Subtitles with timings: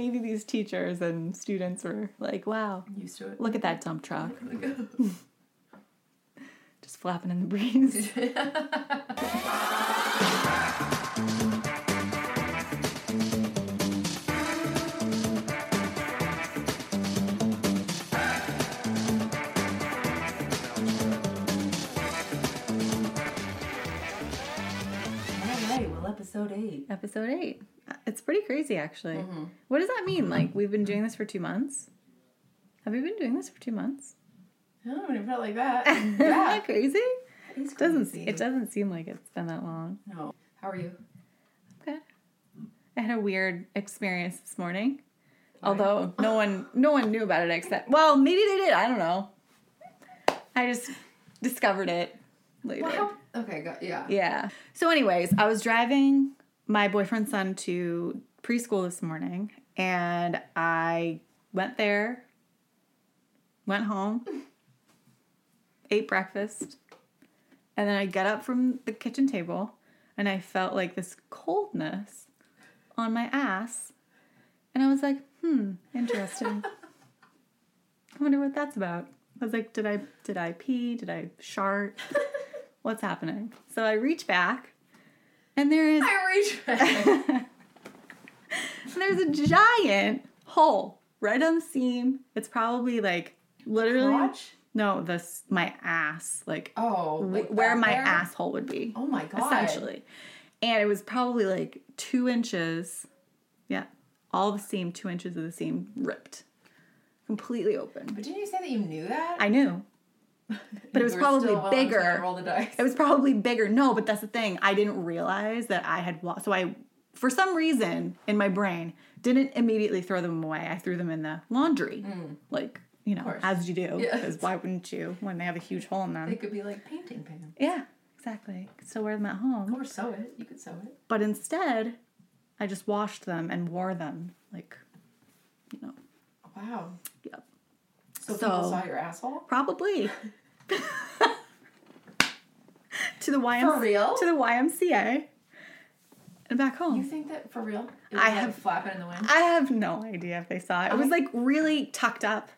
[0.00, 3.40] maybe these teachers and students were like, wow, Used to it.
[3.40, 4.30] look at that dump truck.
[6.82, 8.10] Just flapping in the breeze.
[24.30, 26.86] All right, well, episode eight.
[26.90, 27.62] Episode eight.
[28.10, 29.14] It's pretty crazy, actually.
[29.18, 29.44] Mm-hmm.
[29.68, 30.28] What does that mean?
[30.28, 31.90] Like, we've been doing this for two months?
[32.84, 34.16] Have we been doing this for two months?
[34.84, 35.86] Oh, when it felt like that.
[35.96, 36.28] Isn't Yeah.
[36.28, 36.98] that crazy?
[37.56, 38.26] It's Doesn't crazy.
[38.28, 39.98] it doesn't seem like it's been that long.
[40.06, 40.34] No.
[40.60, 40.90] How are you?
[41.84, 42.00] Good.
[42.96, 45.02] I had a weird experience this morning.
[45.62, 48.98] Although no one no one knew about it except well, maybe they did, I don't
[48.98, 49.28] know.
[50.56, 50.90] I just
[51.42, 52.16] discovered it
[52.64, 52.82] later.
[52.84, 54.04] Well, okay, go, yeah.
[54.08, 54.48] Yeah.
[54.74, 56.32] So anyways, I was driving
[56.70, 61.18] my boyfriend's son to preschool this morning and I
[61.52, 62.26] went there,
[63.66, 64.24] went home,
[65.90, 66.76] ate breakfast,
[67.76, 69.72] and then I got up from the kitchen table
[70.16, 72.26] and I felt like this coldness
[72.96, 73.92] on my ass.
[74.72, 76.62] And I was like, hmm, interesting.
[78.14, 79.08] I wonder what that's about.
[79.40, 80.94] I was like, did I did I pee?
[80.94, 81.98] Did I shart?
[82.82, 83.52] What's happening?
[83.74, 84.72] So I reach back
[85.60, 86.26] and there is I
[87.36, 87.44] reach
[88.96, 92.20] there's a giant hole right on the seam.
[92.34, 93.36] It's probably like
[93.66, 94.52] literally Crotch?
[94.74, 98.92] no, this my ass, like Oh, like wh- where my asshole would be.
[98.96, 99.46] Oh my god.
[99.46, 100.04] essentially.
[100.62, 103.06] And it was probably like two inches.
[103.68, 103.84] Yeah.
[104.32, 106.44] All the seam, two inches of the seam ripped.
[107.26, 108.06] Completely open.
[108.06, 109.36] But didn't you say that you knew that?
[109.40, 109.82] I knew.
[110.92, 112.18] But it was probably still willing to bigger.
[112.22, 112.74] Roll the dice.
[112.78, 113.68] It was probably bigger.
[113.68, 114.58] No, but that's the thing.
[114.62, 116.74] I didn't realize that I had wa- so I
[117.14, 120.66] for some reason in my brain didn't immediately throw them away.
[120.70, 122.04] I threw them in the laundry.
[122.50, 123.40] Like, you know, Mm.
[123.42, 123.98] as you do.
[123.98, 126.28] Because why wouldn't you when they have a huge hole in them?
[126.30, 127.54] They could be like painting pans.
[127.58, 127.84] yeah,
[128.16, 128.68] exactly.
[128.86, 129.74] So wear them at home.
[129.74, 130.32] Or sew it.
[130.38, 130.94] You could sew it.
[131.08, 131.94] But instead,
[132.58, 134.34] I just washed them and wore them.
[134.52, 134.76] Like,
[135.72, 135.92] you know,
[136.56, 136.92] Wow.
[137.22, 137.44] Yep.
[138.20, 139.40] So, So- people saw your asshole?
[139.40, 140.10] probably
[143.20, 143.74] to the YMCA.
[143.74, 144.14] For real?
[144.18, 145.24] To the YMCA.
[146.48, 146.96] And back home.
[146.96, 147.88] You think that for real?
[148.16, 149.26] I have- flapping in the wind.
[149.30, 150.92] I have no idea if they saw it.
[150.92, 152.50] It was like really tucked up,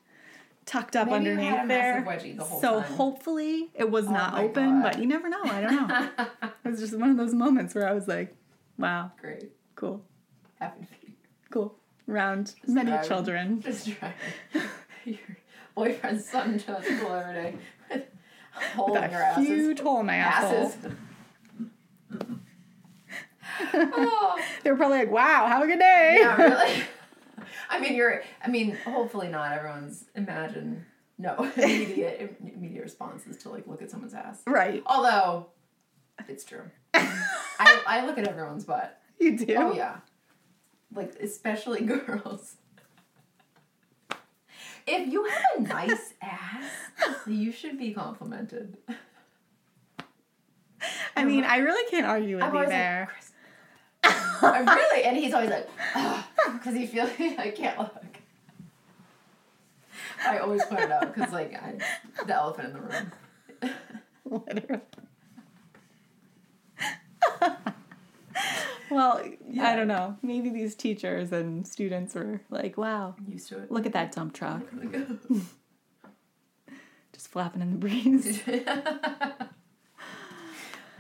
[0.65, 2.03] tucked up Maybe underneath there.
[2.39, 2.91] the so time.
[2.91, 4.93] Oh hopefully it was oh not open, God.
[4.93, 5.43] but you never know.
[5.45, 6.09] I don't know.
[6.65, 8.35] it was just one of those moments where I was like,
[8.79, 9.51] "Wow, Great.
[9.75, 10.03] cool,
[10.59, 11.13] Happy to be
[11.51, 11.75] cool."
[12.09, 13.09] Around many driving.
[13.09, 13.61] children.
[13.61, 14.17] just driving
[15.05, 15.19] your
[15.75, 17.55] boyfriend's son to school every day
[18.53, 19.47] hole With in your asses.
[19.47, 20.67] huge hole in my asshole.
[20.67, 20.93] asses.
[23.75, 26.83] oh, They were probably like, "Wow, have a good day." yeah, really.
[27.71, 28.23] I mean, you're.
[28.43, 30.85] I mean, hopefully not everyone's imagine.
[31.19, 34.41] No immediate immediate response is to like look at someone's ass.
[34.47, 34.83] Right.
[34.87, 35.47] Although,
[36.29, 36.63] it's true.
[36.95, 39.01] I I look at everyone's butt.
[39.19, 39.55] You do.
[39.57, 39.97] Oh yeah.
[40.95, 42.57] Like especially girls.
[44.87, 46.65] If you have a nice ass,
[47.27, 48.77] you should be complimented.
[51.17, 53.09] I mean, I really can't argue with I'm you there.
[54.03, 54.15] like.
[54.43, 55.69] I really, and he's always like,
[56.53, 58.03] because he feels like I can't look.
[60.27, 61.75] I always point it out because like I,
[62.25, 63.13] the elephant in the room.
[64.47, 64.83] Literally.
[68.93, 69.23] Well,
[69.61, 70.17] I don't know.
[70.23, 73.71] Maybe these teachers and students were like, wow, Used to it.
[73.73, 74.63] look at that dump truck.
[77.13, 78.41] Just flapping in the breeze.
[78.47, 79.39] wow,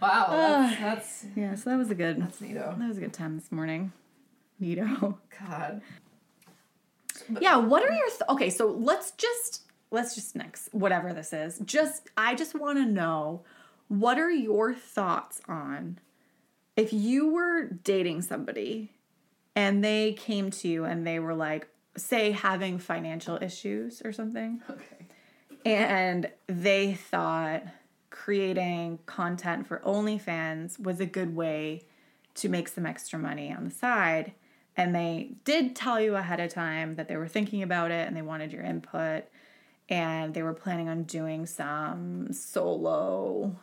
[0.02, 0.76] ah.
[0.80, 2.78] that's, that's yeah, so that was a good that's neato.
[2.78, 3.92] that was a good time this morning.
[4.60, 5.16] Neato.
[5.40, 5.80] God.
[7.40, 11.58] Yeah, what are your th- Okay, so let's just let's just next whatever this is.
[11.64, 13.42] Just I just want to know
[13.88, 15.98] what are your thoughts on
[16.76, 18.92] if you were dating somebody
[19.54, 24.60] and they came to you and they were like say having financial issues or something
[24.70, 25.06] Okay.
[25.66, 27.62] and they thought
[28.10, 31.82] creating content for OnlyFans was a good way
[32.34, 34.32] to make some extra money on the side.
[34.76, 38.16] And they did tell you ahead of time that they were thinking about it and
[38.16, 39.24] they wanted your input.
[39.88, 43.54] And they were planning on doing some solo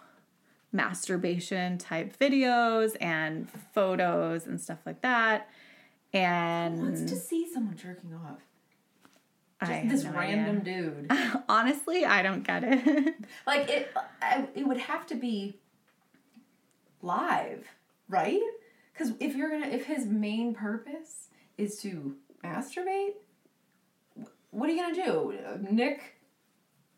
[0.72, 5.50] masturbation type videos and photos and stuff like that.
[6.14, 8.40] And Wants to see someone jerking off.
[9.66, 10.82] Just this no random idea.
[10.82, 11.12] dude.
[11.50, 13.16] Honestly, I don't get it.
[13.46, 15.58] Like it, I, it would have to be
[17.02, 17.68] live,
[18.08, 18.40] right?
[18.94, 21.28] Because if you're gonna, if his main purpose
[21.58, 23.16] is to masturbate,
[24.52, 25.34] what are you gonna do?
[25.70, 26.16] Nick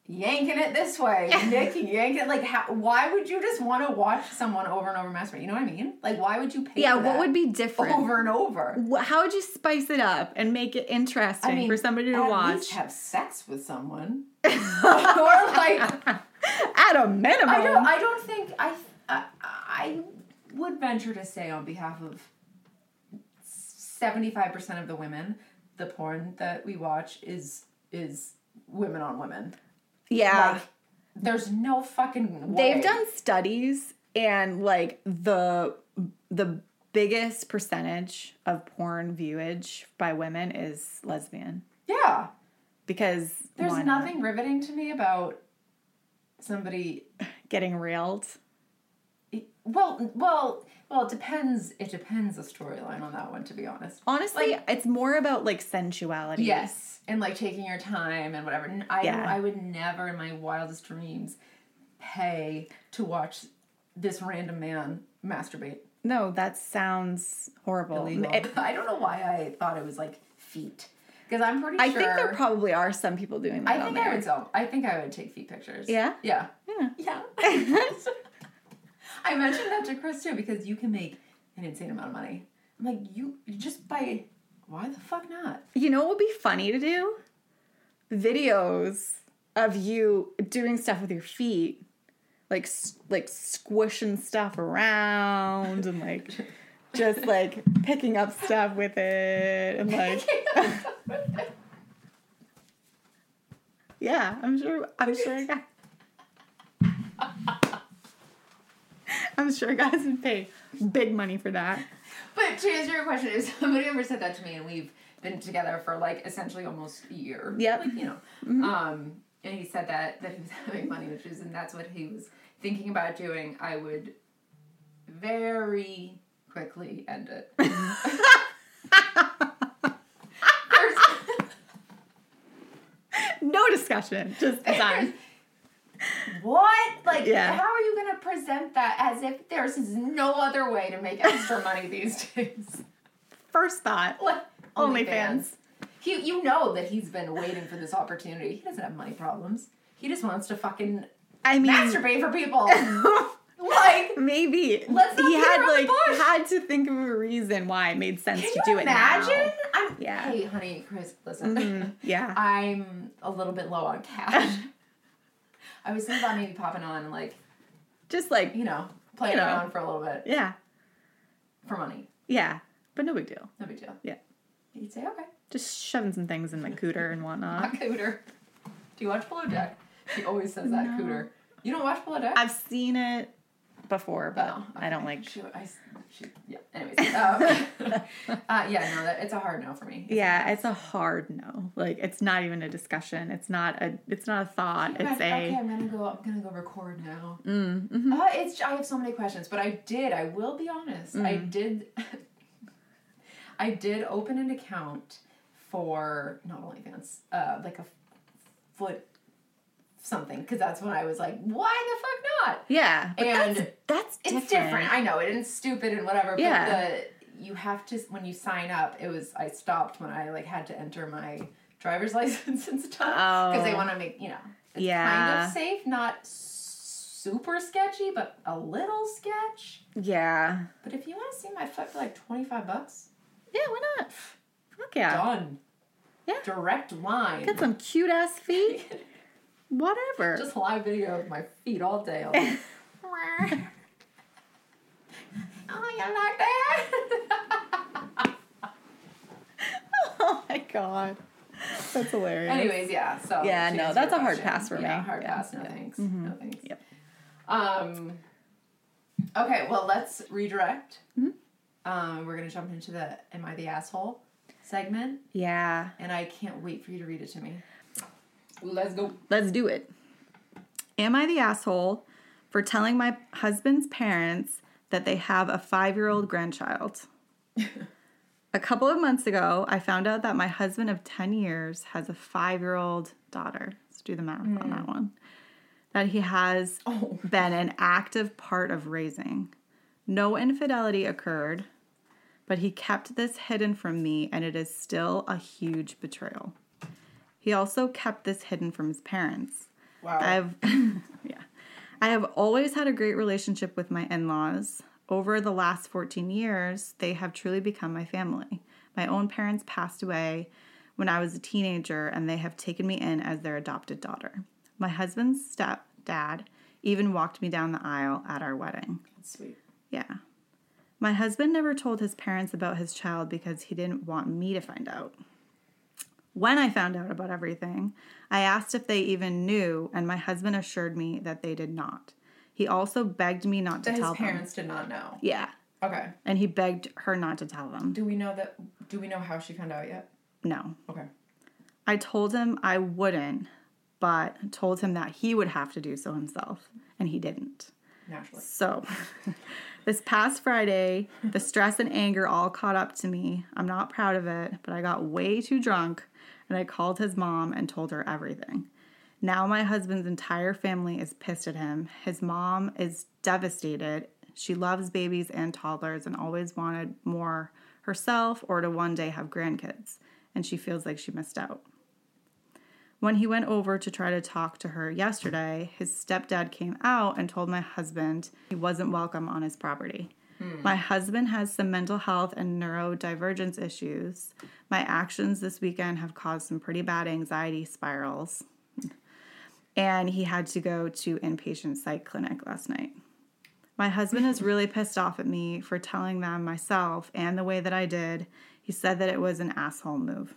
[0.08, 3.94] yanking it this way, Nick yanking it like how, why would you just want to
[3.94, 5.42] watch someone over and over masturbate?
[5.42, 5.94] You know what I mean?
[6.04, 7.96] Like why would you pay Yeah, for what would be different?
[7.96, 8.76] over and over?
[9.00, 12.24] How would you spice it up and make it interesting I mean, for somebody to
[12.24, 12.72] at watch?
[12.72, 17.50] have sex with someone, or like At a minimum.
[17.50, 17.86] I don't.
[17.88, 18.74] I don't think I.
[19.08, 20.00] I, I
[20.54, 22.22] would venture to say on behalf of
[23.46, 25.36] seventy-five percent of the women,
[25.78, 28.34] the porn that we watch is is
[28.68, 29.54] women on women.
[30.12, 30.52] Yeah.
[30.54, 30.62] Like,
[31.16, 32.74] there's no fucking way.
[32.74, 35.76] They've done studies and like the
[36.30, 36.62] the
[36.94, 42.28] biggest percentage of porn viewage by women is lesbian Yeah,
[42.86, 45.40] because there's nothing riveting to me about
[46.40, 47.06] somebody.
[47.50, 48.26] getting railed.
[49.74, 51.06] Well, well, well.
[51.06, 51.74] It depends.
[51.80, 53.44] It depends the storyline on that one.
[53.46, 54.02] To be honest.
[54.08, 56.44] Honestly, it's more about like sensuality.
[56.44, 58.72] Yes, and like taking your time and whatever.
[58.90, 59.26] I Yeah.
[59.28, 61.38] I would never in my wildest dreams
[62.00, 63.46] pay to watch
[63.96, 68.08] this random man masturbate No, that sounds horrible.
[68.08, 70.88] It- I don't know why I thought it was like feet
[71.30, 72.02] because I'm pretty I sure.
[72.02, 74.28] I think there probably are some people doing that I think I would.
[74.54, 75.88] I think I would take feet pictures.
[75.88, 76.14] Yeah?
[76.24, 76.48] Yeah.
[76.68, 76.90] Yeah.
[76.98, 77.22] Yeah.
[79.24, 81.20] I mentioned that to Chris too because you can make
[81.58, 82.48] an insane amount of money.
[82.80, 84.26] I'm like you, you just by
[84.68, 85.64] why the fuck not?
[85.74, 87.16] You know what would be funny to do?
[88.12, 89.18] Videos
[89.56, 91.84] of you doing stuff with your feet.
[92.50, 92.68] Like
[93.10, 96.32] like squishing stuff around and like
[96.94, 100.28] just like picking up stuff with it and like
[104.00, 105.64] yeah, I'm sure I'm sure guy
[109.42, 110.50] I'm sure guys would pay
[110.92, 111.84] big money for that.
[112.36, 114.92] But to answer your question, if somebody ever said that to me, and we've
[115.22, 118.18] been together for like essentially almost a year, yeah, like you know,
[118.68, 122.08] um, and he said that that he was having money issues, and that's what he
[122.08, 122.30] was
[122.62, 124.14] thinking about doing, I would
[125.08, 126.20] very
[126.52, 127.52] quickly end it.
[133.42, 135.14] No discussion, just done.
[136.42, 136.92] What?
[137.06, 137.54] Like, Yeah.
[137.54, 137.81] how are you going to
[138.22, 142.84] present that as if there's no other way to make extra money these days?
[143.50, 144.22] First thought.
[144.24, 144.44] Like,
[144.78, 145.56] OnlyFans.
[146.00, 148.56] He, you know that he's been waiting for this opportunity.
[148.56, 149.68] He doesn't have money problems.
[149.96, 151.06] He just wants to fucking
[151.46, 152.66] I mean masturbate for people.
[153.70, 154.84] like, Maybe.
[154.90, 155.88] Let's he had like
[156.18, 159.48] had to think of a reason why it made sense can to do it imagine?
[159.48, 159.54] now.
[159.76, 160.32] I'm, Yeah.
[160.32, 161.56] Hey, honey, Chris, listen.
[161.56, 161.92] Mhm.
[162.02, 162.34] Yeah.
[162.36, 164.58] I'm a little bit low on cash.
[165.86, 167.36] I was thinking about maybe popping on, like,
[168.12, 169.48] Just like you know, playing You know.
[169.48, 170.54] around for a little bit yeah.
[171.68, 172.10] for money.
[172.28, 172.60] Yeah.
[172.94, 173.50] But no big deal.
[173.60, 173.94] No big deal.
[174.04, 174.16] Yeah.
[174.74, 175.24] You'd say, okay.
[175.50, 177.62] Just shoving some things in my cooter and whatnot.
[177.74, 178.20] My cooter.
[178.66, 178.72] Do
[179.06, 179.80] you watch Below Deck?
[180.16, 181.04] She always says that, No.
[181.04, 181.30] cooter.
[181.64, 182.34] You don't watch Below Deck?
[182.38, 183.30] I've seen it
[183.92, 185.68] before, but Oh, I don't like She, I,
[186.10, 186.58] she, yeah.
[186.74, 188.02] Anyways, um,
[188.50, 190.08] uh, yeah, no, that it's a hard no for me.
[190.10, 191.72] Yeah, it's a hard no.
[191.76, 193.30] Like it's not even a discussion.
[193.30, 194.92] It's not a it's not a thought.
[194.92, 195.56] It's imagine- a okay.
[195.60, 196.06] I'm gonna go.
[196.06, 197.40] I'm gonna go record now.
[197.46, 198.14] mm, mm-hmm.
[198.14, 198.60] Uh, it's.
[198.62, 200.12] I have so many questions, but I did.
[200.14, 201.16] I will be honest.
[201.18, 201.52] I Mm.
[201.52, 201.86] did.
[203.60, 205.20] I did open an account
[205.70, 207.86] for not OnlyFans, uh, like a
[208.76, 209.06] foot
[210.02, 212.66] something, because that's when I was like, why the fuck not?
[212.68, 213.12] Yeah.
[213.18, 214.92] And that's, that's It's different.
[214.92, 216.36] I know it it is stupid and whatever.
[216.38, 216.66] Yeah.
[216.66, 216.90] But
[217.38, 218.98] the you have to when you sign up.
[219.00, 221.48] It was I stopped when I like had to enter my
[221.80, 222.98] driver's license and stuff
[223.54, 223.78] because they Oh.
[223.78, 224.38] want to make you know
[224.76, 229.84] it's kind of safe, not super sketchy, but a little sketch.
[230.00, 230.66] Yeah.
[230.84, 233.10] But if you want to see my foot for like twenty five bucks,
[233.54, 234.12] Yeah, why not?
[234.12, 235.18] Fuck yeah.
[235.18, 235.58] done.
[236.28, 236.36] Yeah.
[236.44, 237.46] Direct line.
[237.46, 238.86] Got some cute ass feet.
[239.72, 240.36] Whatever.
[240.38, 242.26] Just live video of my feet all day.
[242.34, 242.38] oh,
[245.90, 248.36] you like that?
[250.20, 251.16] oh my god.
[251.94, 252.52] That's hilarious.
[252.52, 253.18] Anyways, yeah.
[253.22, 255.06] So Yeah, no, that's a hard question, pass for yeah, me.
[255.06, 255.54] Hard Yeah, pass.
[255.54, 255.70] No yeah.
[255.70, 255.98] thanks.
[255.98, 256.14] Mhm.
[256.24, 256.58] No thanks.
[256.64, 256.82] Yep.
[257.48, 258.12] Um.
[259.38, 261.00] Okay, well, let's redirect.
[261.18, 261.32] Mhm.
[261.86, 264.20] Um, we're gonna jump into the "Am I the asshole?"
[264.64, 265.92] segment, Yeah.
[265.98, 267.62] and I can't wait for you to read it to me.
[268.62, 269.14] Let's go.
[269.30, 269.90] Let's do it.
[270.98, 272.06] Am I the asshole
[272.50, 277.02] for telling my husband's parents that they have a five year old grandchild?
[278.54, 282.10] a couple of months ago, I found out that my husband of 10 years has
[282.10, 283.74] a five year old daughter.
[283.90, 284.92] Let's do the math on that hmm.
[284.92, 285.12] one.
[285.94, 287.20] That he has Oh.
[287.28, 289.54] been an active part of raising.
[290.08, 291.66] No infidelity occurred,
[292.48, 296.54] but he kept this hidden from me, and it is still a huge betrayal.
[297.42, 299.68] He also kept this hidden from his parents.
[300.04, 300.20] Wow.
[300.22, 300.56] I've
[301.24, 301.42] yeah.
[302.00, 304.84] I have always had a great relationship with my in-laws.
[305.10, 308.62] Over the last 14 years, they have truly become my family.
[308.96, 310.50] My own parents passed away
[310.96, 314.44] when I was a teenager and they have taken me in as their adopted daughter.
[314.78, 316.42] My husband's stepdad
[316.84, 319.00] even walked me down the aisle at our wedding.
[319.18, 319.58] That's sweet.
[319.90, 320.16] Yeah.
[321.00, 324.62] My husband never told his parents about his child because he didn't want me to
[324.62, 325.16] find out.
[326.42, 327.94] When I found out about everything,
[328.32, 332.14] I asked if they even knew, and my husband assured me that they did not.
[332.52, 334.24] He also begged me not to That tell them.
[334.24, 335.20] His parents did not know.
[335.22, 335.50] Yeah.
[335.84, 336.08] Okay.
[336.26, 337.94] And he begged her not to tell them.
[337.94, 338.56] Do we know that?
[338.90, 340.10] Do we know how she found out yet?
[340.44, 340.74] No.
[340.90, 341.04] Okay.
[341.86, 343.46] I told him I wouldn't,
[344.00, 347.70] but told him that he would have to do so himself, and he didn't.
[348.08, 348.42] Naturally.
[348.42, 348.84] So,
[349.86, 353.46] this past Friday, the stress and anger all caught up to me.
[353.54, 356.04] I'm not proud of it, but I got way too drunk
[356.52, 358.68] and I called his mom and told her everything.
[359.22, 361.88] Now, my husband's entire family is pissed at him.
[362.04, 364.10] His mom is devastated.
[364.34, 367.54] She loves babies and toddlers and always wanted more
[367.84, 370.00] herself or to one day have grandkids,
[370.36, 371.62] and she feels like she missed out.
[373.00, 377.18] When he went over to try to talk to her yesterday, his stepdad came out
[377.18, 380.10] and told my husband he wasn't welcome on his property.
[380.42, 380.62] Hmm.
[380.64, 384.34] My husband has some mental health and neurodivergence issues.
[384.70, 388.44] My actions this weekend have caused some pretty bad anxiety spirals.
[389.76, 392.92] And he had to go to inpatient psych clinic last night.
[393.78, 397.60] My husband is really pissed off at me for telling them myself and the way
[397.60, 398.28] that I did.
[398.62, 400.34] He said that it was an asshole move.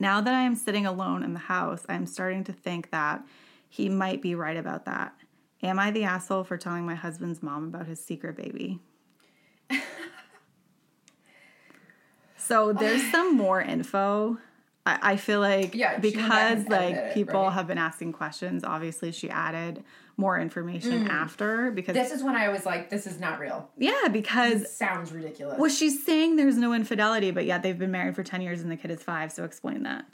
[0.00, 3.22] Now that I am sitting alone in the house, I am starting to think that
[3.68, 5.14] he might be right about that.
[5.62, 8.80] Am I the asshole for telling my husband's mom about his secret baby?
[12.36, 14.38] so there's some more info.
[14.86, 17.52] I, I feel like Yeah, she went back because like it, people right?
[17.52, 19.82] have been asking questions, obviously she added
[20.16, 22.02] more information after because Mm.
[22.02, 23.68] This is when I was like, this is not real.
[23.78, 25.58] yeah, because This sounds ridiculous.
[25.58, 28.70] well, she's saying there's no infidelity, but yet they've been married for 10 years and
[28.70, 29.32] the kid is five.
[29.32, 30.04] So explain that.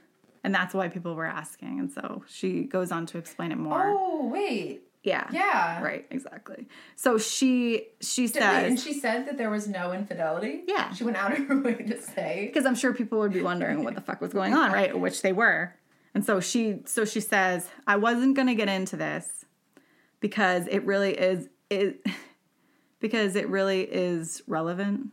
[0.44, 1.80] And that's why people were asking.
[1.80, 3.92] And so she goes on to explain it more.
[3.98, 4.82] oh, wait.
[5.02, 5.28] Yeah.
[5.32, 5.82] Yeah.
[5.82, 6.68] Right, exactly.
[6.96, 10.62] So she she Did- wait, and she said that there was no infidelity?
[10.66, 10.92] Yeah.
[10.92, 12.46] She went out of her way to say.
[12.52, 14.98] because I'm sure people would be wondering what the fuck was going on, right?
[14.98, 15.74] Which they were.
[16.14, 19.44] And so she so she says, I wasn't gonna get into this
[20.20, 22.04] because it really is it
[23.00, 25.08] because it really is relevant.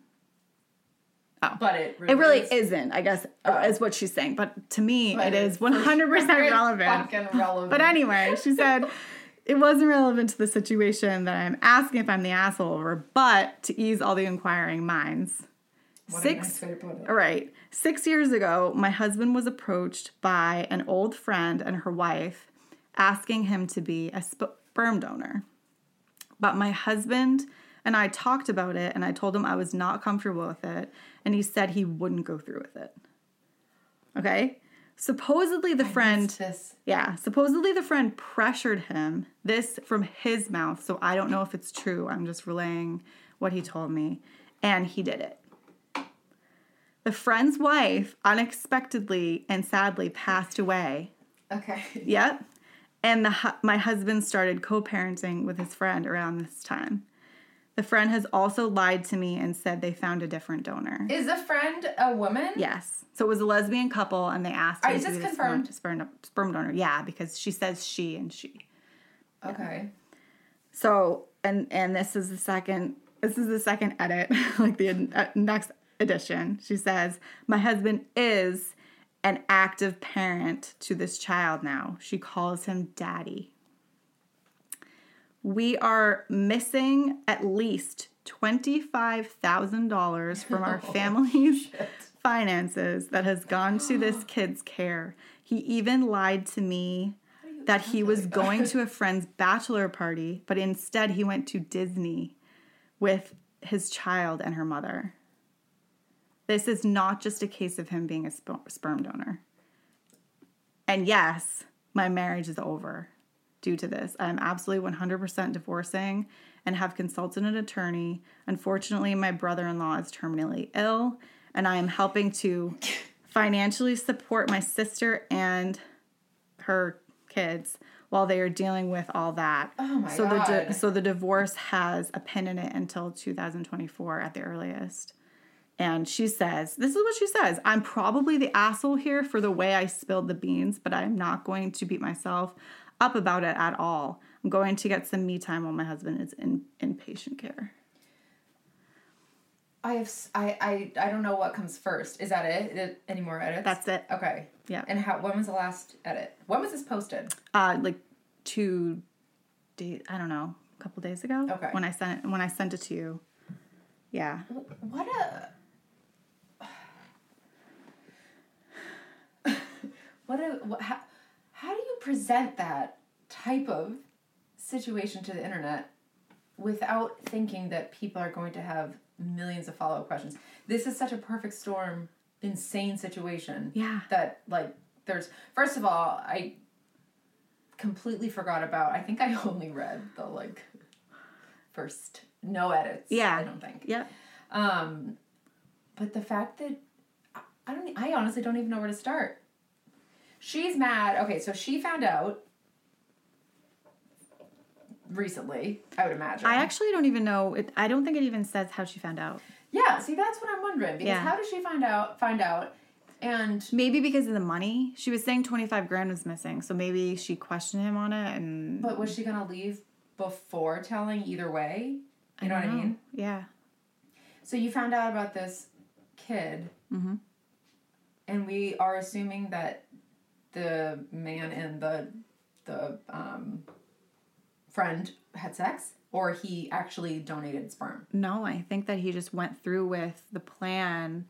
[1.43, 1.55] Oh.
[1.59, 3.59] But it really, It really is isn't, I guess, Oh.
[3.59, 4.35] is what she's saying.
[4.35, 7.13] But to me, But it is 100% relevant.
[7.33, 7.69] Relevant.
[7.69, 8.85] But anyway, she said
[9.47, 13.63] it wasn't relevant to the situation that I'm asking if I'm the asshole over, but
[13.63, 15.43] to ease all the inquiring minds.
[16.09, 17.09] What Six, nice way to put it.
[17.09, 17.53] all right.
[17.71, 22.47] Six years ago, my husband was approached by an old friend and her wife
[22.97, 25.43] asking him to be a sperm donor.
[26.39, 27.45] But my husband
[27.85, 30.91] and I talked about it and I told him I was not comfortable with it
[31.23, 32.93] and he said he wouldn't go through with it.
[34.17, 34.59] Okay?
[34.99, 36.75] Supposedly the friend This.
[36.85, 41.53] yeah, supposedly the friend pressured him, this from his mouth, so I don't know if
[41.53, 42.07] it's true.
[42.09, 43.03] I'm just relaying
[43.37, 44.21] what he told me,
[44.63, 45.39] and he did it.
[47.03, 51.11] The friend's wife unexpectedly and sadly passed away.
[51.51, 51.83] Okay.
[52.03, 52.43] Yep.
[53.03, 57.03] And the my husband started co-parenting with his friend around this time.
[57.77, 61.05] The friend has also lied to me and said they found a different donor.
[61.11, 62.53] Is the friend a woman?
[62.55, 63.05] Yes.
[63.13, 65.27] So it was a lesbian couple, and they asked her is to this be the
[65.27, 65.71] confirmed?
[65.71, 66.71] Sperm, sperm, donor.
[66.71, 68.65] Yeah, because she says she and she.
[69.45, 69.89] Okay.
[70.71, 72.95] So and and this is the second.
[73.21, 75.69] This is the second edit, like the uh, next
[75.99, 76.59] edition.
[76.63, 78.73] She says, "My husband is
[79.23, 81.97] an active parent to this child now.
[81.99, 83.51] She calls him daddy.
[85.47, 91.69] We are missing at least twenty-five thousand dollars from our family's
[92.21, 95.15] finances that has gone to this kid's care.
[95.41, 97.15] He even lied to me
[97.63, 102.35] that he was going to a friend's bachelor party, but instead he went to Disney
[102.99, 105.13] with his child and her mother.
[106.47, 109.39] This is not just a case of him being a sp- sperm donor.
[110.89, 111.63] And yes,
[111.93, 113.07] my marriage is over
[113.67, 114.15] due to this.
[114.17, 116.25] I'm absolutely 100% divorcing
[116.65, 118.23] and have consulted an attorney.
[118.47, 121.19] Unfortunately, my brother in law is terminally ill,
[121.53, 122.77] and I am helping to
[123.27, 125.77] financially support my sister and
[126.59, 129.73] her kids while they are dealing with all that.
[129.77, 130.73] Oh my so the God.
[130.73, 135.13] so the divorce has a pin in it until 2024 at the earliest.
[135.77, 139.51] And she says, This is what she says I'm probably the asshole here for the
[139.51, 142.53] way I spilled the beans, but I'm not going to beat myself
[142.99, 144.21] up about it at all.
[144.43, 147.73] I'm going to get some me time while my husband is in inpatient care.
[149.83, 152.19] I have I I I don't know what comes first.
[152.21, 153.01] Is that it?
[153.07, 153.63] Any more edits?
[153.63, 154.05] That's it.
[154.11, 154.47] okay.
[154.67, 154.83] Yeah.
[154.87, 155.19] And how?
[155.19, 156.35] When was the last edit?
[156.47, 157.33] When was this posted?
[157.53, 157.97] Uh, like
[158.43, 159.01] two
[159.77, 161.47] days, I don't know, a couple days ago.
[161.49, 161.69] Okay.
[161.71, 163.19] When I sent it, when I sent it to you.
[164.11, 164.39] Yeah.
[164.79, 165.49] What a.
[170.25, 170.59] What a.
[170.65, 171.07] What, how, how do you
[172.11, 173.91] present that type of
[174.55, 175.89] situation to the internet
[176.55, 180.37] without thinking that people are going to have millions of follow up questions?
[180.67, 182.07] This is such a perfect storm,
[182.41, 183.73] insane situation.
[183.75, 183.99] Yeah.
[184.09, 184.73] That, like,
[185.05, 185.29] there's.
[185.53, 186.53] First of all, I
[187.77, 188.93] completely forgot about.
[188.93, 190.61] I think I only read the, like,
[191.73, 192.21] first.
[192.41, 193.11] No edits.
[193.11, 193.35] Yeah.
[193.35, 193.81] I don't think.
[193.83, 194.05] Yeah.
[194.51, 195.17] Um,
[195.97, 196.71] but the fact that
[197.35, 199.36] I- I don't, I honestly don't even know where to start.
[200.39, 201.23] She's mad.
[201.25, 202.43] Okay, so she found out
[205.09, 205.81] recently.
[205.97, 206.45] I would imagine.
[206.45, 207.53] I actually don't even know.
[207.55, 209.41] It, I don't think it even says how she found out.
[209.71, 209.99] yeah.
[209.99, 211.19] See, that's what I'm wondering because Yeah.
[211.19, 212.19] how did she find out?
[212.19, 212.73] Find out,
[213.21, 214.93] and Maybe because of the money.
[214.95, 216.61] She was saying 25 grand was missing.
[216.61, 218.81] So maybe she questioned him on it and.
[218.81, 219.81] but was she gonna leave
[220.17, 221.99] before telling either way?
[222.41, 222.97] You know what I mean?
[223.13, 223.43] Yeah.
[224.43, 225.67] So you found out about this
[226.15, 227.15] kid, Mm-hmm.
[228.29, 229.83] and we are assuming that
[230.57, 232.07] the man and the
[232.65, 233.63] the um,
[234.69, 238.07] friend had sex, or he actually donated sperm.
[238.11, 241.25] No, I think that he just went through with the plan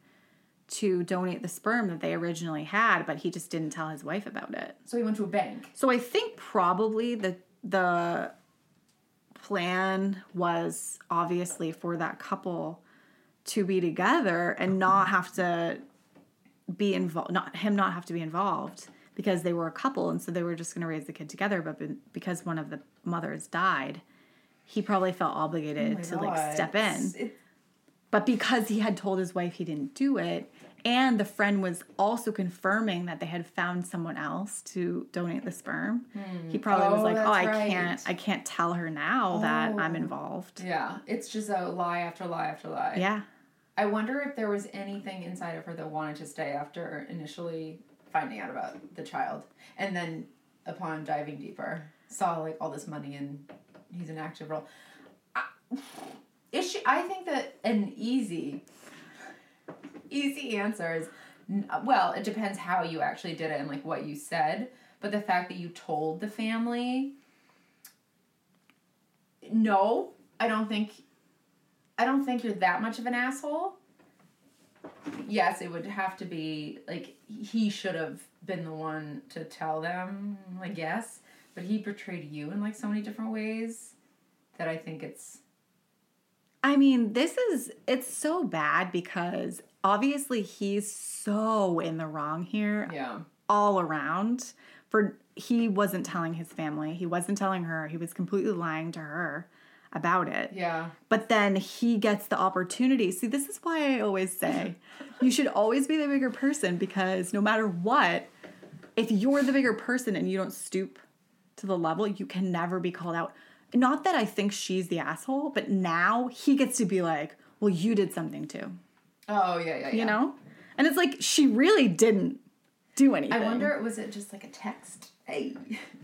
[0.69, 4.25] to donate the sperm that they originally had, but he just didn't tell his wife
[4.25, 4.75] about it.
[4.86, 5.69] So he went to a bank.
[5.74, 8.31] So I think probably the the
[9.34, 12.81] plan was obviously for that couple
[13.46, 15.79] to be together and not have to
[16.75, 20.21] be involved not him not have to be involved because they were a couple and
[20.21, 21.82] so they were just going to raise the kid together but
[22.13, 23.99] because one of the mothers died
[24.63, 27.38] he probably felt obligated oh to like step in It-
[28.12, 30.49] but because he had told his wife he didn't do it,
[30.86, 35.51] and the friend was also confirming that they had found someone else to donate the
[35.51, 36.49] sperm, hmm.
[36.49, 38.03] he probably was Oh, like, "Oh, I that's can't.
[38.08, 39.95] I can't tell her now that I'm Oh.
[39.97, 42.95] involved." yeah, it's just a lie after lie after lie.
[42.97, 43.23] Yeah,
[43.77, 47.80] I wonder if there was anything inside of her that wanted to stay after initially
[48.12, 49.43] finding out about the child,
[49.78, 50.28] and then
[50.65, 53.46] upon diving deeper, saw like all this money and
[53.91, 54.65] he's an active role.
[55.36, 55.43] I,
[56.52, 56.82] is she?
[56.86, 58.63] I think that an easy,
[60.10, 61.08] easy answer is
[61.84, 62.13] well.
[62.13, 64.70] It depends how you actually did it and like what you said.
[65.00, 67.13] But the fact that you told the family,
[69.52, 70.91] no, I don't think
[71.98, 73.76] I don't think you're that much of an asshole.
[75.28, 79.82] Yes, it would have to be like he should have been the one to tell
[79.82, 81.19] them, I guess.
[81.56, 83.95] But he betrayed you in like so many different ways
[84.58, 85.39] that I think it's
[86.63, 92.89] I mean, this is it's so bad because obviously he's so in the wrong here
[92.91, 93.19] yeah.
[93.47, 94.54] all around.
[94.89, 99.00] For he wasn't telling his family, he wasn't telling her, he was completely lying to
[99.00, 99.47] her
[99.93, 100.52] about it.
[100.54, 100.89] Yeah.
[101.10, 103.12] But then he gets the opportunity.
[103.12, 104.76] See, this is why I always say
[105.21, 108.28] you should always be the bigger person because no matter what,
[108.95, 111.00] if you're the bigger person and you don't stoop
[111.58, 113.34] to the level, you can never be called out.
[113.73, 117.69] Not that I think she's the asshole, but now he gets to be like, well,
[117.69, 118.71] you did something too,
[119.28, 119.95] Oh yeah, yeah, yeah.
[119.95, 120.36] you know?
[120.78, 122.39] And it's like, she really didn't
[122.95, 123.34] do anything.
[123.34, 125.12] I wonder was it just like a text?
[125.27, 125.53] Hey,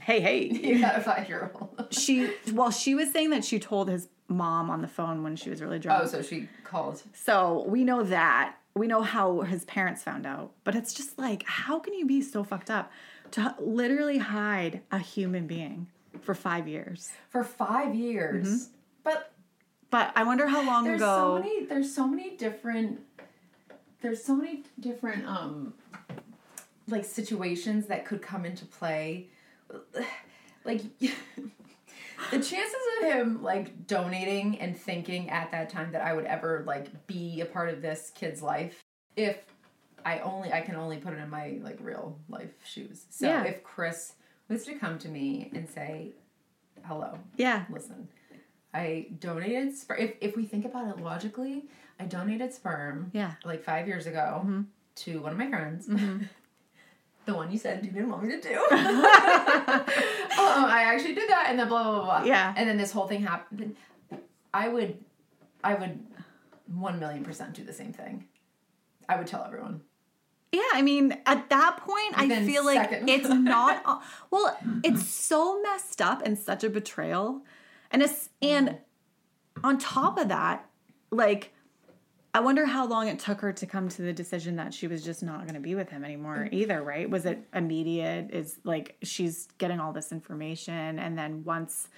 [0.02, 0.46] Hey, hey.
[0.52, 1.88] you got a five year old.
[1.92, 5.50] she, well, she was saying that she told his mom on the phone when she
[5.50, 6.04] was really drunk.
[6.04, 7.02] Oh, so she called.
[7.14, 8.56] So we know that.
[8.76, 10.52] We know how his parents found out.
[10.66, 12.92] But it's just like, how can you be so fucked up
[13.32, 15.88] to literally hide a human being
[16.22, 17.12] for five years?
[17.30, 18.70] For five years.
[19.06, 19.32] But
[19.90, 21.38] But I wonder how long there's ago.
[21.38, 23.00] so many there's so many different
[24.02, 25.74] there's so many different um
[26.90, 29.28] like situations that could come into play
[30.66, 36.26] like the chances of him like donating and thinking at that time that I would
[36.26, 38.82] ever like be a part of this kid's life
[39.16, 39.38] if
[40.06, 43.06] I only I can only put it in my like real life shoes.
[43.10, 43.44] So Yeah.
[43.46, 44.14] if Chris
[44.50, 46.12] was to come to me and say
[46.86, 47.64] hello yeah.
[47.70, 48.10] listen
[48.74, 51.64] i donated sperm if, if we think about it logically
[52.00, 53.32] i donated sperm Yeah.
[53.46, 54.62] like five years ago Mm-hmm.
[54.96, 55.88] to one of my friends
[57.26, 59.86] the one you said you didn't want me to do um,
[60.66, 62.54] i actually did that and then blah blah blah blah Yeah.
[62.56, 63.76] and then this whole thing happened
[64.54, 64.98] i would
[65.64, 66.00] i would
[66.68, 68.26] one million percent do the same thing
[69.10, 69.82] I would tell everyone.
[70.54, 74.02] Yeah, I mean, at that point, I Within feel like it's not.
[74.32, 77.42] Well, it's so messed up and such a betrayal,
[77.92, 78.78] and it's and
[79.62, 80.66] on top of that,
[81.12, 81.54] like,
[82.36, 85.04] I wonder how long it took her to come to the decision that she was
[85.04, 86.54] just not going to be with him anymore mm.
[86.54, 86.82] either.
[86.82, 87.10] Right?
[87.10, 88.32] Was it immediate?
[88.32, 91.90] Is like she's getting all this information, and then once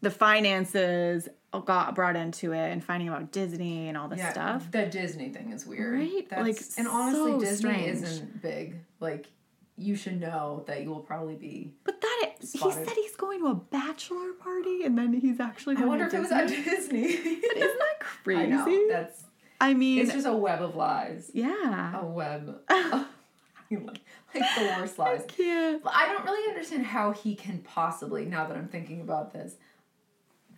[0.00, 1.28] the finances
[1.64, 4.70] got brought into it, and finding out Disney and all this stuff.
[4.70, 5.98] The Disney thing is weird.
[5.98, 6.28] Right?
[6.28, 8.02] That's, Like, and honestly, so Disney strange.
[8.02, 8.76] isn't big.
[9.00, 9.26] Like,
[9.76, 11.72] you should know that you will probably be.
[11.84, 15.80] But that he said he's going to a bachelor party and then he's actually I
[15.80, 16.58] going wonder if to it was Disney.
[16.58, 17.40] at Disney.
[17.40, 18.42] But isn't that crazy?
[18.42, 18.88] I know.
[18.88, 19.24] That's.
[19.60, 21.30] I mean, It's just a web of lies.
[21.34, 22.00] yeah.
[22.00, 22.60] A web.
[22.70, 24.00] like,
[24.34, 25.22] the worst lies.
[25.22, 25.82] I can't.
[25.82, 29.54] But I don't really understand how he can possibly, now that I'm thinking about this,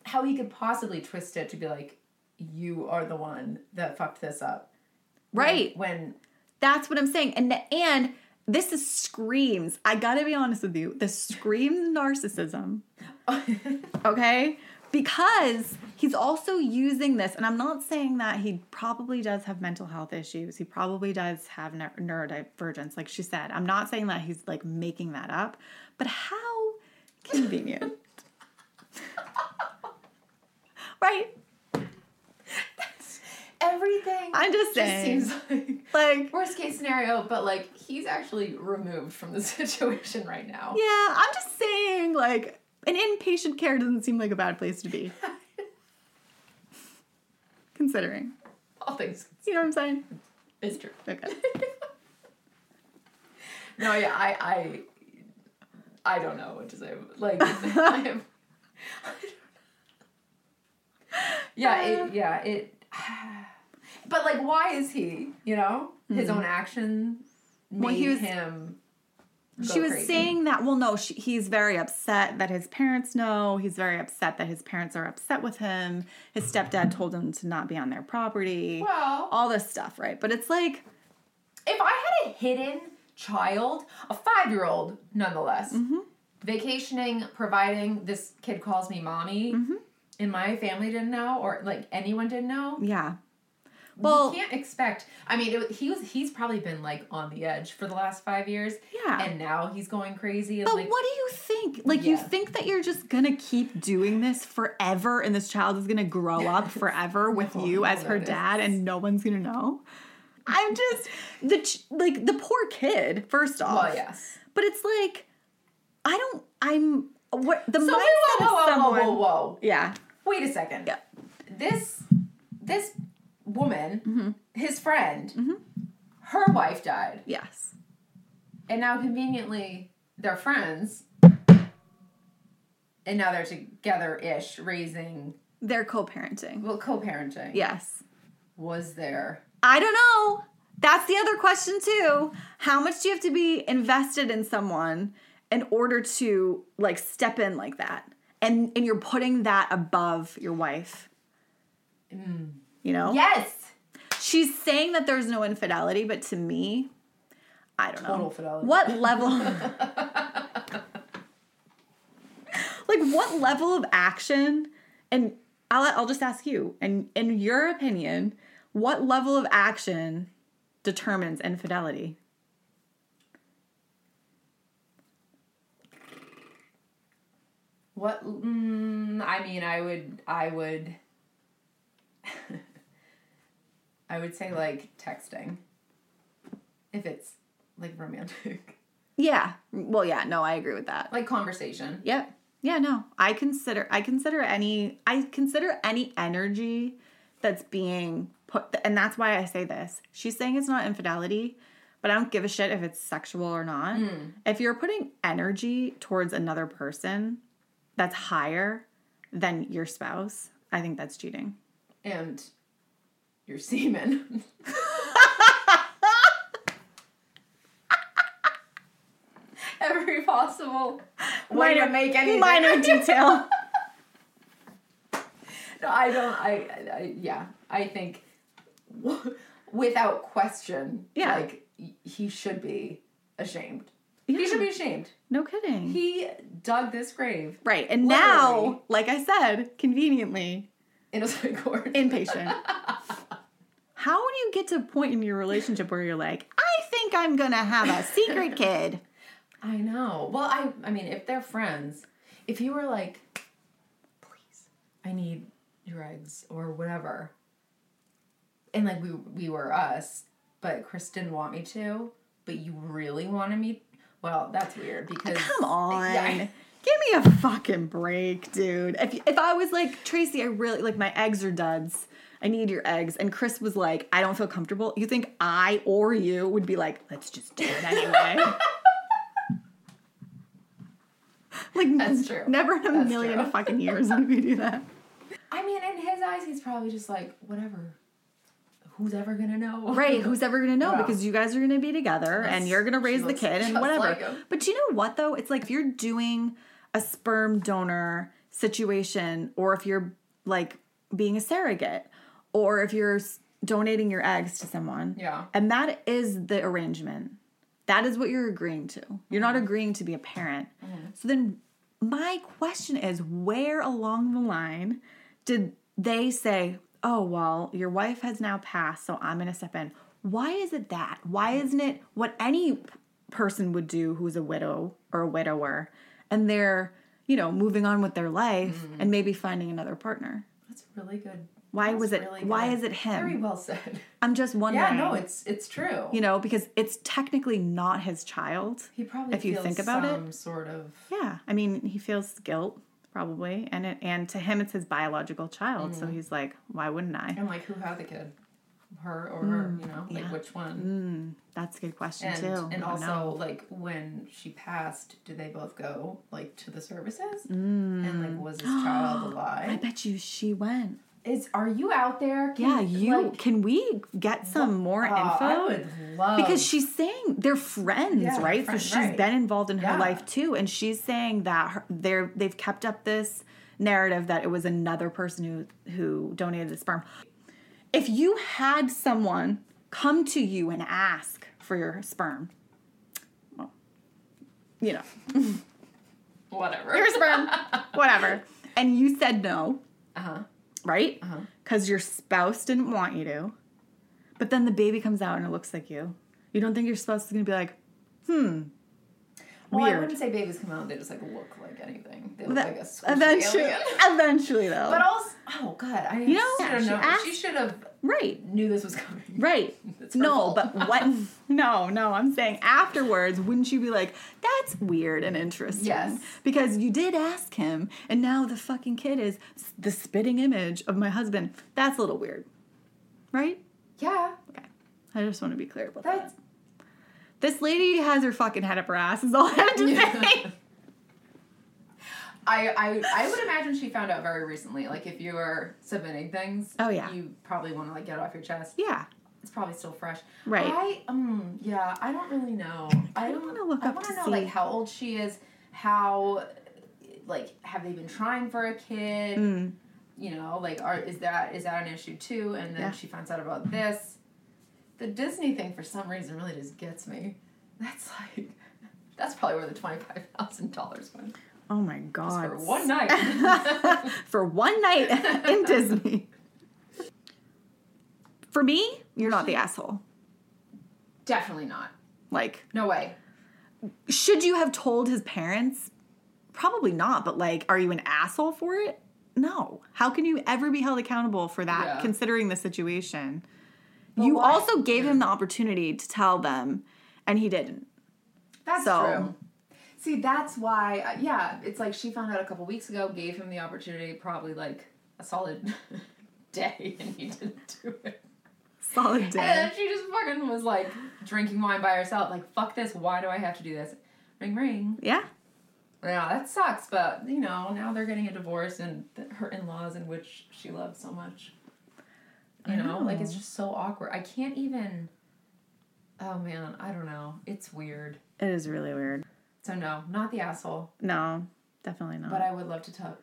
[0.05, 1.99] how he could possibly twist it to be like,
[2.39, 4.73] you are the one that fucked this up.
[5.33, 5.77] Right.
[5.77, 6.15] When,
[6.61, 7.35] That's what I'm saying.
[7.35, 8.13] And and
[8.47, 9.79] this is screams.
[9.85, 10.95] I gotta be honest with you.
[10.97, 12.81] This screams narcissism.
[14.05, 14.59] Okay?
[14.93, 19.87] Because he's also using this, and I'm not saying that he probably does have mental
[19.87, 20.57] health issues.
[20.57, 23.51] He probably does have neu- neurodivergence, like she said.
[23.51, 25.57] I'm not saying that he's like making that up,
[25.99, 26.37] but how
[27.25, 27.93] convenient.
[31.03, 31.27] right?
[33.61, 35.21] everything I'm just just saying.
[35.23, 40.47] seems like Like, worst case scenario, but like he's actually removed from the situation right
[40.47, 40.75] now.
[40.77, 44.89] yeah, I'm just saying, like, an inpatient care doesn't seem like a bad place to
[44.89, 45.13] be.
[47.75, 48.33] Considering.
[48.81, 50.05] All things You know what I'm saying?
[50.63, 50.91] it's true.
[51.09, 51.29] Okay.
[53.79, 54.81] No, yeah, I,
[56.05, 56.95] I, I don't know what to say.
[57.19, 58.23] Like, I am,
[61.55, 62.07] yeah, it, uh.
[62.13, 62.75] yeah, it.
[64.09, 65.29] But like, why is he?
[65.45, 66.39] You know, his hmm.
[66.39, 67.19] own action
[67.71, 67.85] made.
[67.85, 68.77] Well, he was- him.
[69.63, 70.07] She was crazy.
[70.07, 74.37] saying that well no she, he's very upset that his parents know he's very upset
[74.39, 77.89] that his parents are upset with him his stepdad told him to not be on
[77.91, 80.85] their property Well, all this stuff right but it's like
[81.67, 81.91] if I
[82.25, 82.81] had a hidden
[83.17, 85.99] child, a five-year-old, nonetheless, Mm-hmm.
[86.45, 89.75] vacationing, providing this kid calls me mommy, Mm-hmm.
[90.21, 92.79] and my family didn't know, or like anyone didn't know.
[92.81, 93.15] yeah
[93.97, 95.07] well you can't expect.
[95.27, 96.01] I mean, it, he was.
[96.13, 98.75] He's probably been like on the edge for the last five years.
[99.07, 99.23] Yeah.
[99.23, 100.63] and now he's going crazy.
[100.65, 104.21] But like, what do you think like you think that you're just gonna keep doing
[104.21, 108.19] this forever and this child is gonna grow up forever with No, you as her
[108.19, 109.81] dad and no one's gonna know
[110.47, 111.09] i'm just
[111.43, 114.39] the ch- like the poor kid first off Well, yes.
[114.55, 115.27] But it's like,
[116.05, 116.43] I don't.
[116.63, 118.01] I'm what the So mindset wait,
[118.39, 119.01] whoa, whoa, of whoa, someone.
[119.01, 119.59] whoa, whoa, whoa.
[119.61, 120.87] Yeah, Wait a second.
[120.87, 120.97] Yeah.
[121.51, 122.03] This
[122.63, 122.93] this
[123.57, 124.31] woman, Mm-hmm.
[124.55, 125.33] his friend,
[126.21, 127.75] her wife died, yes,
[128.69, 131.05] and now conveniently they're friends,
[133.07, 136.63] and now they're together-ish, raising they're co-parenting.
[136.63, 137.53] well, co-parenting.
[137.55, 138.03] Yes,
[138.57, 139.43] Was there?
[139.63, 140.45] I don't know.
[140.79, 142.33] That's the other question too.
[142.59, 145.15] How much do you have to be invested in someone
[145.51, 148.05] in order to like step in like that?
[148.43, 151.09] And and you're putting that above your wife.
[152.87, 153.13] You know?
[153.13, 153.73] Yes.
[154.21, 156.89] She's saying that there's no infidelity, but to me,
[157.77, 158.11] I don't know.
[158.11, 158.67] Total fidelity.
[158.69, 159.29] What level?
[162.87, 164.69] like what level of action?
[165.11, 165.33] And
[165.69, 166.77] I'll I'll just ask you.
[166.81, 168.35] And in your opinion,
[168.71, 170.31] what level of action
[170.85, 172.19] determines infidelity?
[177.95, 178.25] What?
[178.25, 180.95] Mm, I mean, I would, I would,
[184.09, 185.57] I would say like texting,
[186.93, 187.33] if it's
[187.79, 188.79] like romantic,
[189.19, 189.55] Yeah.
[189.73, 190.25] Well, yeah.
[190.25, 191.11] No, I agree with that.
[191.13, 192.03] like conversation.
[192.05, 192.33] Yep.
[192.63, 193.05] Yeah, no.
[193.19, 196.97] I consider I consider any I consider any energy
[197.41, 200.03] that's being put and that's why I say this.
[200.13, 201.57] She's saying it's not infidelity,
[202.03, 203.97] but I don't give a shit if it's sexual or not.
[203.97, 204.31] Hmm.
[204.45, 207.39] If you're putting energy towards another person
[207.97, 208.87] that's higher
[209.33, 211.55] than your spouse, I think that's cheating.
[212.05, 212.43] and
[213.47, 214.43] your semen.
[219.81, 221.01] Every possible
[221.51, 222.41] way to make anything.
[222.41, 223.47] minor detail.
[225.83, 226.33] No, I don't.
[226.41, 227.47] I, I, I yeah.
[227.69, 228.23] I think
[229.03, 229.37] w-
[229.73, 231.37] without question, Yeah.
[231.37, 231.67] like
[232.05, 233.03] he should be
[233.39, 233.91] ashamed.
[234.27, 235.11] He should be ashamed.
[235.31, 235.93] No kidding.
[235.93, 236.29] He
[236.63, 237.87] dug this grave right.
[237.89, 238.27] And Literally.
[238.69, 240.71] now, like I said, conveniently,
[241.13, 241.93] in a court.
[241.93, 242.53] inpatient.
[244.07, 247.13] how do you get to a point in your relationship where you're like, I think
[247.13, 249.01] I'm gonna have a secret kid?
[249.61, 250.31] I know.
[250.33, 252.07] Well, I I mean, if they're friends,
[252.47, 253.19] if you were like,
[254.21, 254.69] please,
[255.05, 255.47] I need
[255.85, 257.33] your eggs or whatever,
[258.73, 260.23] and like we we were us,
[260.61, 262.13] but Chris didn't want me to,
[262.45, 263.83] but you really wanted me.
[264.23, 266.13] Well, that's weird because Come on.
[266.15, 266.47] Yeah.
[266.85, 268.97] Give me a fucking break, dude.
[269.01, 272.07] If if I was like, Tracy, I really like my eggs are duds.
[272.43, 273.17] I need your eggs.
[273.17, 274.93] And Chris was like, I don't feel comfortable.
[274.97, 278.37] You think I or you would be like, let's just do it anyway?
[281.75, 282.45] like That's true.
[282.47, 283.51] Never in a That's million true.
[283.51, 284.83] fucking years would we do that.
[285.51, 287.95] I mean, in his eyes, he's probably just like whatever.
[288.99, 289.93] Who's ever gonna know?
[289.95, 291.03] Right, who's ever gonna know Yeah.
[291.03, 293.99] because you guys are gonna be together and you're gonna raise the kid and whatever.
[294.01, 295.35] like but you know what though?
[295.35, 296.57] It's like if you're doing
[296.95, 300.15] a sperm donor situation or if you're
[300.47, 300.79] like
[301.15, 302.07] being a surrogate
[302.53, 303.21] or if you're
[303.65, 305.17] donating your eggs to someone.
[305.19, 305.45] Yeah.
[305.55, 307.33] And that is the arrangement.
[307.87, 309.03] That is what you're agreeing to.
[309.31, 309.65] You're not Mm-hmm.
[309.65, 310.69] agreeing to be a parent.
[311.15, 311.59] So then
[312.01, 315.01] my question is where along the line
[315.45, 319.75] did they say, "Oh, well, your wife has now passed, so I'm going to step
[319.75, 321.21] in." Why is it that?
[321.25, 322.79] Why isn't it what any
[323.31, 325.91] person would do who's a widow or a widower
[326.31, 326.93] and they're,
[327.27, 329.01] you know, moving on with their life Mm-hmm.
[329.01, 330.45] and maybe finding another partner?
[330.69, 331.47] That's really good.
[331.77, 332.79] Why That's was it really why good.
[332.79, 333.21] is it him?
[333.27, 334.01] Very well said.
[334.23, 334.85] I'm just wondering.
[334.97, 336.09] Yeah, no, it's it's true.
[336.13, 338.89] you know, because it's technically not his child.
[338.97, 340.13] he probably if you feels think about it.
[340.15, 342.81] some sort of Yeah, I mean, he feels guilt
[343.13, 345.93] probably, and it, and to him, it's his biological child.
[345.93, 346.01] Mm.
[346.01, 347.35] So he's like, why wouldn't I?
[347.37, 348.33] and like who had the kid,
[349.03, 351.35] her or her, mm, you know, like which one.
[351.37, 352.69] Mm, that's a good question And too.
[352.73, 353.31] and also know.
[353.39, 357.47] like when she passed, did they both go like to the services?
[357.51, 358.09] Mm.
[358.09, 359.69] And like was his child alive?
[359.71, 361.01] I bet you she went.
[361.27, 362.53] Is are you out there?
[362.55, 365.45] Can- Yeah, you like, can we get some more oh, info?
[365.45, 368.65] I would love because she's saying they're friends, Yeah, right?
[368.65, 369.17] friends, so she's right.
[369.17, 369.99] been involved in her Yeah.
[369.99, 373.43] life too, and she's saying that her, they're they've kept up this
[373.79, 375.45] narrative that it was another person
[375.85, 377.03] who who donated the sperm.
[377.93, 382.51] If you had someone come to you and ask for your sperm,
[383.57, 383.73] well,
[384.81, 385.53] you know,
[386.51, 386.97] whatever.
[386.97, 387.49] your sperm,
[387.95, 388.43] whatever,
[388.77, 389.81] and you said no,
[390.15, 390.39] Uh huh.
[390.87, 391.19] Right?
[391.23, 391.41] Uh-huh.
[391.63, 393.53] Because your spouse didn't want you to.
[394.39, 396.15] But then the baby comes out and it looks like you.
[396.53, 397.75] You don't think your spouse is going to be like,
[398.27, 398.63] hmm,
[399.71, 402.35] Well, I wouldn't say babies come out; they just like look like anything.
[402.39, 403.81] They look That- like a eventually, alien.
[404.01, 404.91] eventually though.
[404.91, 405.31] But also,
[405.63, 407.01] oh god, I You know, should have she known.
[407.01, 409.23] asked- She should have right, knew this was coming.
[409.39, 409.77] right.
[410.15, 410.55] No, fault.
[410.55, 411.03] but what?
[411.49, 412.13] No, no.
[412.13, 415.87] I'm saying afterwards, wouldn't you be like, "That's weird and interesting"?
[415.87, 416.21] Yes.
[416.45, 419.39] because you did ask him, and now the fucking kid is
[419.79, 421.55] the spitting image of my husband.
[421.75, 422.45] That's a little weird,
[423.33, 423.59] right?
[423.99, 424.67] Yeah, Okay,
[425.15, 426.43] I just want to be clear about that's that.
[427.41, 429.23] This lady has her fucking head up her ass.
[429.25, 430.53] Is all I have to say.
[432.49, 434.87] I, I I would imagine she found out very recently.
[434.87, 437.11] Like if you were submitting things, Oh, yeah.
[437.11, 438.75] you probably want to like get it off your chest.
[438.77, 439.05] yeah.
[439.43, 440.21] It's probably still fresh.
[440.45, 440.67] Right.
[440.67, 441.95] I um yeah.
[442.01, 442.89] I don't really know.
[443.15, 444.31] I don't wanna look I up want to know see.
[444.31, 445.39] like how old she is.
[445.73, 446.45] How
[447.27, 449.39] like have they been trying for a kid?
[449.39, 449.73] Mm.
[450.19, 452.55] You know, like are is that is that an issue too?
[452.55, 452.91] And then Yeah.
[452.93, 454.16] she finds out about this.
[454.99, 457.37] The Disney thing for some reason really just gets me.
[457.81, 458.51] That's like
[459.17, 461.37] that's probably where the twenty five thousand dollars went.
[461.69, 462.49] Oh my Just god.
[462.49, 463.11] for one night.
[464.27, 465.11] for one night
[465.49, 466.29] in Disney.
[468.51, 470.01] For me, you're not the asshole.
[471.25, 471.91] Definitely not.
[472.31, 473.15] Like, No way.
[474.09, 475.91] should you have told his parents?
[476.53, 479.01] Probably not, but like, are you an asshole for it?
[479.37, 479.83] No.
[479.93, 482.01] How can you ever be held accountable for that, Yeah.
[482.01, 483.45] considering the situation?
[484.17, 486.85] But you why- also gave him the opportunity to tell them,
[487.27, 487.87] and he didn't.
[488.65, 489.35] That's So- true.
[489.99, 491.01] See, that's why.
[491.01, 494.13] Uh, yeah, it's like she found out a couple weeks ago, gave him the opportunity,
[494.13, 494.87] probably like
[495.19, 495.75] a solid
[496.53, 498.23] day, and he didn't do it.
[498.81, 499.41] Solid day.
[499.41, 500.93] And then she just fucking was like
[501.25, 502.31] drinking wine by herself.
[502.31, 502.95] Like, fuck this.
[502.95, 503.95] Why do I have to do this?
[504.41, 504.99] Ring, ring.
[505.03, 505.23] Yeah.
[506.05, 506.87] Yeah, that sucks.
[506.87, 510.71] But you know, now they're getting a divorce, and th- her in-laws, in which she
[510.71, 511.53] loves so much.
[512.67, 514.11] You I know, like it's just so awkward.
[514.13, 515.09] I can't even.
[516.21, 517.35] Oh man, I don't know.
[517.47, 518.19] It's weird.
[518.41, 519.25] It is really weird.
[519.63, 520.93] So no, not the asshole.
[521.01, 521.47] No,
[521.83, 522.31] definitely not.
[522.31, 523.21] But I would love to talk.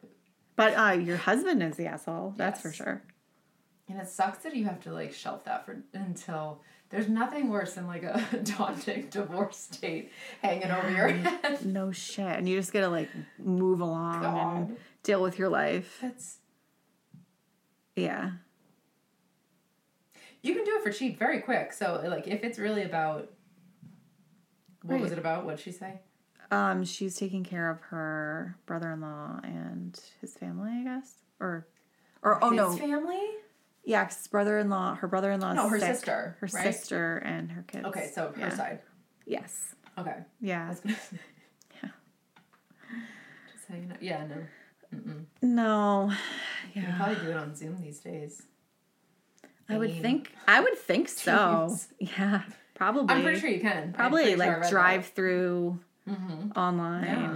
[0.55, 2.33] But uh, your husband is the asshole.
[2.37, 3.01] That's for sure.
[3.89, 7.73] And it sucks that you have to like shelf that for until there's nothing worse
[7.73, 8.23] than like a
[8.57, 11.65] daunting divorce date hanging over your head.
[11.65, 12.25] No shit.
[12.25, 15.97] And you just gotta like move along and deal with your life.
[16.01, 16.37] That's
[17.95, 18.31] Yeah.
[20.43, 21.73] You can do it for cheap very quick.
[21.73, 23.31] So like if it's really about
[24.83, 25.45] what was it about?
[25.45, 26.01] What'd she say?
[26.51, 31.65] Um, she's taking care of her brother-in-law and his family, I guess, or,
[32.21, 33.21] or oh His no, family?
[33.85, 35.95] yeah, 'cause his brother-in-law, her brother-in-law, No, her sick.
[35.95, 36.75] sister, her right?
[36.75, 37.85] sister, and her kids.
[37.85, 38.55] Okay, so her Yeah.
[38.55, 38.79] side.
[39.25, 40.17] Yes, Okay.
[40.41, 40.73] Yeah.
[40.83, 41.89] Yeah.
[43.51, 44.03] Just saying that.
[44.03, 44.45] Yeah, no.
[44.93, 45.25] Mm-mm.
[45.41, 46.11] no,
[46.75, 48.43] You can probably do it on Zoom these days.
[49.73, 51.67] I would think, I would think so.
[51.69, 51.87] Teams.
[52.17, 52.43] Yeah,
[52.75, 53.13] probably.
[53.15, 53.93] I'm pretty sure you can.
[53.93, 54.69] Probably pretty sure like that.
[54.71, 56.55] drive through Mhm.
[56.57, 57.35] online, Yeah.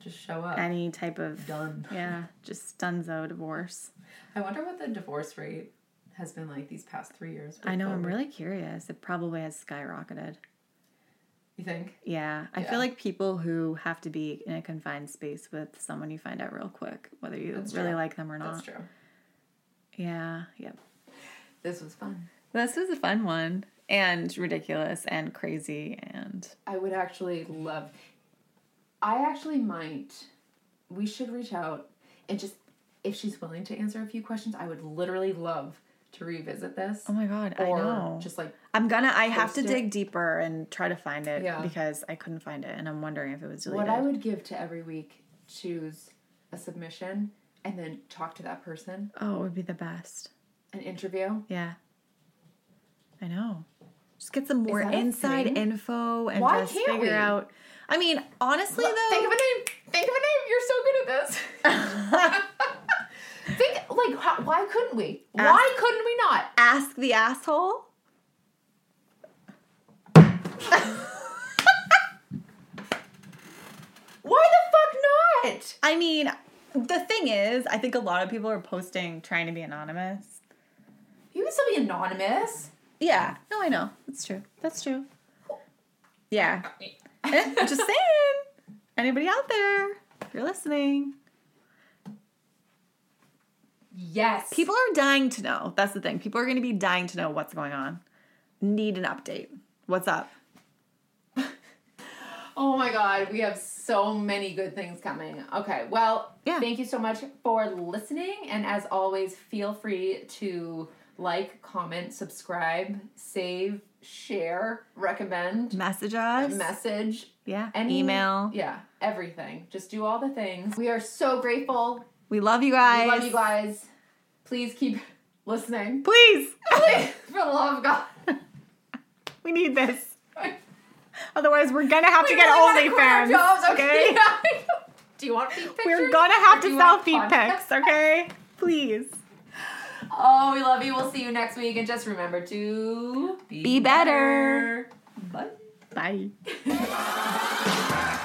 [0.00, 0.58] Just show up.
[0.58, 1.86] any type of Done.
[1.90, 3.90] yeah, just dunzo divorce.
[4.34, 5.72] I wonder what the divorce rate
[6.14, 7.60] has been like these past three years.
[7.64, 7.90] I know.
[7.90, 8.88] I'm really curious.
[8.90, 10.36] It probably has skyrocketed.
[11.56, 11.96] You think?
[12.04, 12.70] Yeah, I Yeah.
[12.70, 16.40] feel like people who have to be in a confined space with someone you find
[16.40, 17.96] out real quick whether you That's really true.
[17.96, 18.54] like them or not.
[18.54, 18.84] That's true.
[19.96, 20.78] Yeah, yep.
[21.62, 22.28] This was fun.
[22.52, 27.90] This was a fun one and ridiculous and crazy and I would actually love.
[29.02, 30.12] I actually might.
[30.90, 31.88] We should reach out
[32.28, 32.54] and just,
[33.04, 35.80] if she's willing to answer a few questions, I would literally love
[36.12, 37.04] to revisit this.
[37.08, 38.18] oh my god, or I know.
[38.20, 39.12] just like I'm gonna.
[39.14, 39.66] I have to it.
[39.66, 41.60] dig deeper and try to find it Yeah.
[41.60, 43.86] because I couldn't find it, and I'm wondering if it was deleted.
[43.88, 46.08] what I would give to every week choose
[46.50, 47.30] a submission
[47.64, 50.30] and then talk to that person, oh, it would be the best.
[50.72, 51.42] An interview.
[51.48, 51.74] Yeah,
[53.22, 53.64] I know.
[54.18, 57.10] Just get some more inside info and Why just figure we?
[57.10, 57.50] out.
[57.88, 59.64] I mean, honestly Look, though, Think of a name.
[59.92, 60.40] Think of a name.
[60.48, 61.38] You're so good at this.
[63.56, 65.22] Think like how, why couldn't we?
[65.38, 66.44] Ask- why couldn't we not?
[66.58, 67.84] ask the asshole.
[74.22, 74.92] Why the fuck
[75.54, 75.76] not?
[75.82, 76.30] I mean,
[76.74, 80.37] the thing is, I think a lot of people are posting trying to be anonymous.
[81.48, 82.68] Can still be anonymous.
[83.00, 83.36] Yeah.
[83.50, 83.88] No, I know.
[84.06, 84.42] That's true.
[84.60, 85.06] That's true.
[86.30, 86.60] Yeah.
[87.26, 88.76] Just saying.
[88.98, 91.14] Anybody out there, if you're listening,
[93.96, 94.48] Yes.
[94.52, 95.72] people are dying to know.
[95.74, 96.18] That's the thing.
[96.18, 98.00] People are going to be dying to know what's going on.
[98.60, 99.48] Need an update.
[99.86, 100.30] What's up?
[102.60, 105.44] Oh my god, we have so many good things coming.
[105.54, 106.58] Okay, well, Yeah.
[106.58, 108.34] thank you so much for listening.
[108.48, 116.52] And as always, feel free to like, comment, subscribe, save, share, recommend, Message us.
[116.54, 117.70] message, yeah.
[117.74, 118.50] any Email.
[118.54, 119.66] Yeah, everything.
[119.70, 120.76] Just do all the things.
[120.76, 122.04] We are so grateful.
[122.28, 123.04] We love you guys.
[123.04, 123.84] We love you guys.
[124.44, 125.00] Please keep
[125.46, 126.04] listening.
[126.04, 126.50] Please.
[126.70, 128.04] Please, for the love of God.
[129.42, 130.04] we need this.
[131.34, 133.72] Otherwise, we're gonna have to get really wanna quit our OnlyFans.
[133.72, 134.16] Okay.
[135.18, 135.84] Do you want feet pictures?
[135.84, 137.72] We're gonna have to sell feet pics.
[137.72, 138.28] Okay.
[138.56, 139.06] Please.
[140.10, 140.94] Oh, we love you.
[140.94, 141.76] We'll see you next week.
[141.76, 144.88] And just remember to be, be better.
[145.32, 145.50] better.
[145.94, 146.30] Bye.
[146.66, 148.20] Bye.